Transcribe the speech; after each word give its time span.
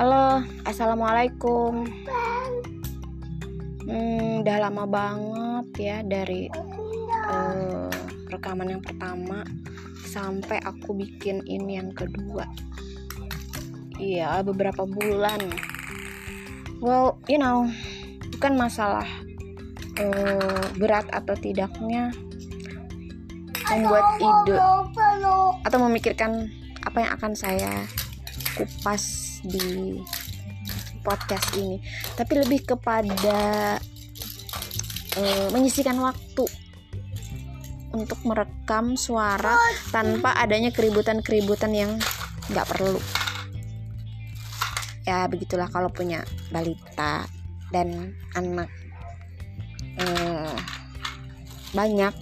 Halo, 0.00 0.40
assalamualaikum. 0.64 1.84
Hmm, 3.84 4.40
udah 4.40 4.56
lama 4.64 4.88
banget 4.88 5.66
ya 5.76 5.96
dari 6.00 6.48
uh, 7.28 7.92
rekaman 8.32 8.72
yang 8.72 8.80
pertama 8.80 9.44
sampai 10.08 10.56
aku 10.64 10.96
bikin 10.96 11.44
ini 11.44 11.76
yang 11.76 11.92
kedua. 11.92 12.48
Iya, 14.00 14.40
beberapa 14.40 14.88
bulan. 14.88 15.52
Well, 16.80 17.20
you 17.28 17.36
know, 17.36 17.68
bukan 18.40 18.56
masalah 18.56 19.04
uh, 20.00 20.64
berat 20.80 21.12
atau 21.12 21.36
tidaknya 21.36 22.08
membuat 23.68 24.16
ide 24.16 24.56
atau 25.68 25.78
memikirkan 25.92 26.48
apa 26.88 27.04
yang 27.04 27.12
akan 27.20 27.32
saya 27.36 27.84
kupas 28.56 29.38
di 29.44 29.98
podcast 31.00 31.56
ini. 31.56 31.80
Tapi 32.14 32.32
lebih 32.40 32.64
kepada 32.64 33.40
uh, 35.16 35.48
menyisikan 35.52 35.96
waktu 36.00 36.44
untuk 37.90 38.22
merekam 38.22 38.94
suara 38.94 39.58
tanpa 39.90 40.38
adanya 40.38 40.70
keributan-keributan 40.70 41.72
yang 41.74 41.90
nggak 42.50 42.68
perlu. 42.70 43.00
Ya 45.08 45.26
begitulah 45.26 45.66
kalau 45.66 45.90
punya 45.90 46.22
balita 46.54 47.26
dan 47.74 48.14
anak 48.38 48.70
uh, 49.98 50.54
banyak 51.74 52.14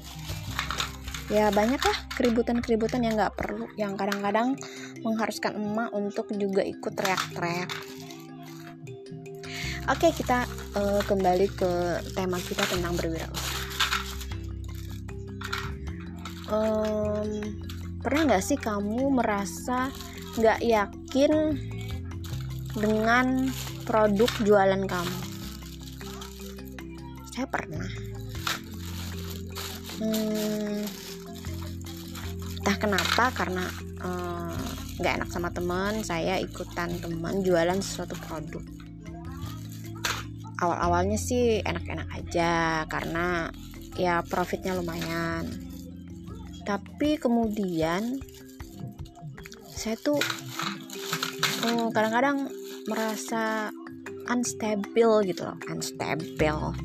ya 1.29 1.53
banyak 1.53 1.81
lah 1.81 1.99
keributan-keributan 2.17 3.05
yang 3.05 3.21
nggak 3.21 3.37
perlu 3.37 3.69
yang 3.77 4.01
kadang-kadang 4.01 4.57
mengharuskan 5.05 5.61
emak 5.61 5.93
untuk 5.93 6.33
juga 6.33 6.65
ikut 6.65 6.93
teriak-teriak. 6.97 7.71
Oke 9.89 10.13
kita 10.13 10.45
uh, 10.77 11.01
kembali 11.05 11.49
ke 11.53 12.01
tema 12.13 12.37
kita 12.41 12.65
tentang 12.69 12.93
berwirausaha. 12.97 13.57
Um, 16.49 17.29
pernah 18.01 18.23
nggak 18.33 18.45
sih 18.45 18.57
kamu 18.57 19.13
merasa 19.13 19.93
nggak 20.41 20.61
yakin 20.65 21.33
dengan 22.73 23.53
produk 23.85 24.29
jualan 24.45 24.83
kamu? 24.85 25.19
Saya 27.33 27.47
pernah. 27.49 27.89
Hmm, 29.99 30.85
entah 32.69 32.85
kenapa 32.85 33.33
karena 33.33 33.65
eh, 34.05 34.61
nggak 35.01 35.25
enak 35.25 35.31
sama 35.33 35.49
teman 35.49 36.05
saya 36.05 36.37
ikutan 36.37 37.01
teman 37.01 37.41
jualan 37.41 37.81
sesuatu 37.81 38.13
produk. 38.29 38.61
Awal-awalnya 40.61 41.17
sih 41.17 41.65
enak-enak 41.65 42.13
aja 42.13 42.85
karena 42.93 43.49
ya 43.97 44.21
profitnya 44.21 44.77
lumayan. 44.77 45.49
Tapi 46.69 47.17
kemudian 47.17 48.21
saya 49.73 49.97
tuh 49.97 50.21
kadang 51.65 51.89
kadang-kadang 51.89 52.39
merasa 52.85 53.73
unstable 54.29 55.25
gitu 55.25 55.49
loh 55.49 55.57
unstable 55.73 56.77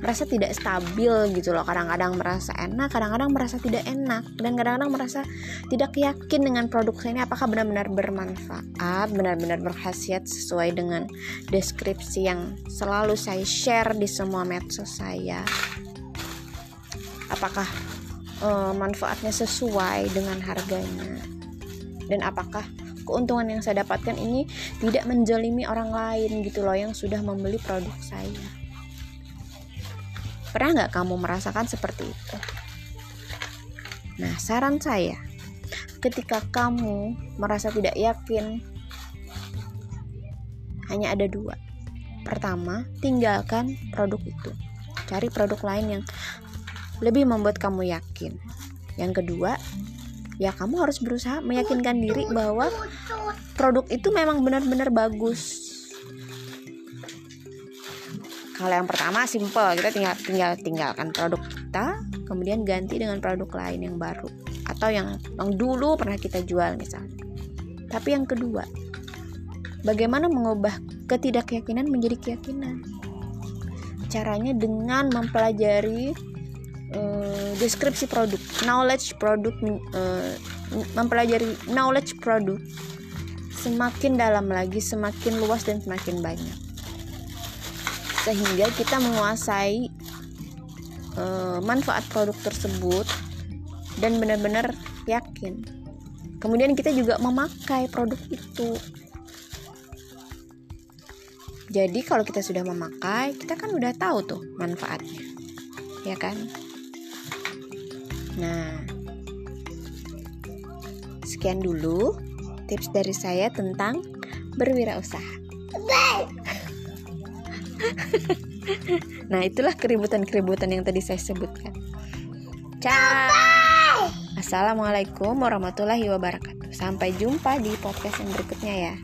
merasa 0.00 0.24
tidak 0.24 0.56
stabil 0.56 1.12
gitu 1.36 1.52
loh. 1.52 1.62
Kadang-kadang 1.62 2.16
merasa 2.16 2.56
enak 2.56 2.88
kadang-kadang 2.90 3.30
merasa 3.30 3.56
tidak 3.60 3.84
enak 3.84 4.24
dan 4.40 4.56
kadang-kadang 4.56 4.90
merasa 4.90 5.20
tidak 5.68 5.92
yakin 5.94 6.40
dengan 6.40 6.64
produk 6.72 6.96
saya 6.96 7.12
ini 7.20 7.22
apakah 7.22 7.46
benar-benar 7.46 7.86
bermanfaat 7.92 9.06
benar-benar 9.12 9.60
berkhasiat 9.60 10.24
sesuai 10.24 10.74
dengan 10.74 11.04
deskripsi 11.52 12.20
yang 12.26 12.56
selalu 12.66 13.14
saya 13.14 13.44
share 13.44 13.92
di 13.94 14.08
semua 14.08 14.42
medsos 14.42 14.98
saya. 14.98 15.44
Apakah 17.30 17.68
uh, 18.42 18.72
manfaatnya 18.74 19.30
sesuai 19.30 20.10
dengan 20.10 20.40
harganya? 20.42 21.22
Dan 22.10 22.26
apakah 22.26 22.66
keuntungan 23.06 23.46
yang 23.46 23.62
saya 23.62 23.86
dapatkan 23.86 24.18
ini 24.18 24.50
tidak 24.82 25.06
menjolimi 25.06 25.62
orang 25.62 25.94
lain 25.94 26.42
gitu 26.42 26.66
loh 26.66 26.74
yang 26.74 26.90
sudah 26.90 27.22
membeli 27.22 27.58
produk 27.62 27.94
saya 28.02 28.59
Pernah 30.50 30.70
nggak 30.82 30.92
kamu 30.94 31.14
merasakan 31.14 31.66
seperti 31.70 32.10
itu? 32.10 32.36
Nah, 34.20 34.34
saran 34.36 34.82
saya, 34.82 35.16
ketika 36.02 36.42
kamu 36.50 37.14
merasa 37.38 37.70
tidak 37.70 37.94
yakin, 37.94 38.60
hanya 40.90 41.14
ada 41.14 41.30
dua. 41.30 41.54
Pertama, 42.26 42.84
tinggalkan 42.98 43.78
produk 43.94 44.20
itu. 44.20 44.50
Cari 45.06 45.30
produk 45.30 45.60
lain 45.62 45.86
yang 45.98 46.04
lebih 47.00 47.24
membuat 47.24 47.56
kamu 47.56 47.94
yakin. 47.94 48.36
Yang 48.98 49.24
kedua, 49.24 49.56
ya 50.36 50.52
kamu 50.52 50.84
harus 50.84 50.98
berusaha 51.00 51.40
meyakinkan 51.40 51.96
diri 52.02 52.28
bahwa 52.28 52.68
produk 53.54 53.86
itu 53.88 54.10
memang 54.12 54.42
benar-benar 54.44 54.92
bagus 54.92 55.69
kalau 58.60 58.84
yang 58.84 58.88
pertama 58.88 59.24
simple. 59.24 59.72
Kita 59.80 59.88
tinggal 59.88 60.14
tinggal 60.20 60.50
tinggalkan 60.60 61.08
produk 61.16 61.40
kita 61.40 61.96
kemudian 62.28 62.68
ganti 62.68 63.00
dengan 63.00 63.16
produk 63.24 63.48
lain 63.56 63.88
yang 63.88 63.96
baru. 63.96 64.28
Atau 64.68 64.92
yang 64.92 65.16
yang 65.40 65.50
dulu 65.56 65.96
pernah 65.96 66.20
kita 66.20 66.44
jual 66.44 66.76
misalnya 66.76 67.30
tapi 67.90 68.14
yang 68.14 68.24
kedua 68.24 68.62
bagaimana 69.82 70.30
mengubah 70.30 70.78
ketidakyakinan 71.10 71.90
menjadi 71.90 72.16
keyakinan? 72.16 72.86
Caranya 74.10 74.54
dengan 74.54 75.10
mempelajari 75.10 76.14
uh, 76.94 77.50
deskripsi 77.58 78.06
produk 78.06 78.38
knowledge 78.62 79.18
produk 79.18 79.54
uh, 79.94 80.34
mempelajari 80.94 81.50
knowledge 81.70 82.14
produk 82.22 82.58
semakin 83.54 84.18
dalam 84.18 84.46
lagi 84.50 84.78
semakin 84.78 85.38
luas 85.42 85.66
dan 85.66 85.82
semakin 85.82 86.22
banyak 86.22 86.69
sehingga 88.24 88.68
kita 88.76 89.00
menguasai 89.00 89.88
uh, 91.16 91.58
manfaat 91.64 92.04
produk 92.12 92.36
tersebut 92.44 93.06
dan 94.00 94.20
benar-benar 94.20 94.72
yakin. 95.08 95.64
Kemudian 96.40 96.72
kita 96.72 96.92
juga 96.92 97.20
memakai 97.20 97.88
produk 97.88 98.20
itu. 98.32 98.76
Jadi 101.70 102.00
kalau 102.02 102.26
kita 102.26 102.42
sudah 102.42 102.66
memakai, 102.66 103.36
kita 103.36 103.54
kan 103.54 103.70
udah 103.70 103.94
tahu 103.94 104.18
tuh 104.26 104.42
manfaatnya. 104.58 105.22
Ya 106.02 106.16
kan? 106.18 106.34
Nah, 108.40 108.72
sekian 111.22 111.62
dulu 111.62 112.16
tips 112.66 112.90
dari 112.90 113.14
saya 113.14 113.52
tentang 113.52 114.02
berwirausaha. 114.58 115.49
nah 119.32 119.40
itulah 119.44 119.74
keributan-keributan 119.76 120.72
yang 120.72 120.82
tadi 120.86 121.02
saya 121.04 121.20
sebutkan. 121.20 121.74
Ciao 122.80 124.08
Assalamualaikum 124.40 125.36
warahmatullahi 125.36 126.08
wabarakatuh. 126.08 126.72
Sampai 126.72 127.12
jumpa 127.20 127.60
di 127.60 127.76
podcast 127.78 128.24
yang 128.24 128.32
berikutnya 128.32 128.74
ya 128.88 128.94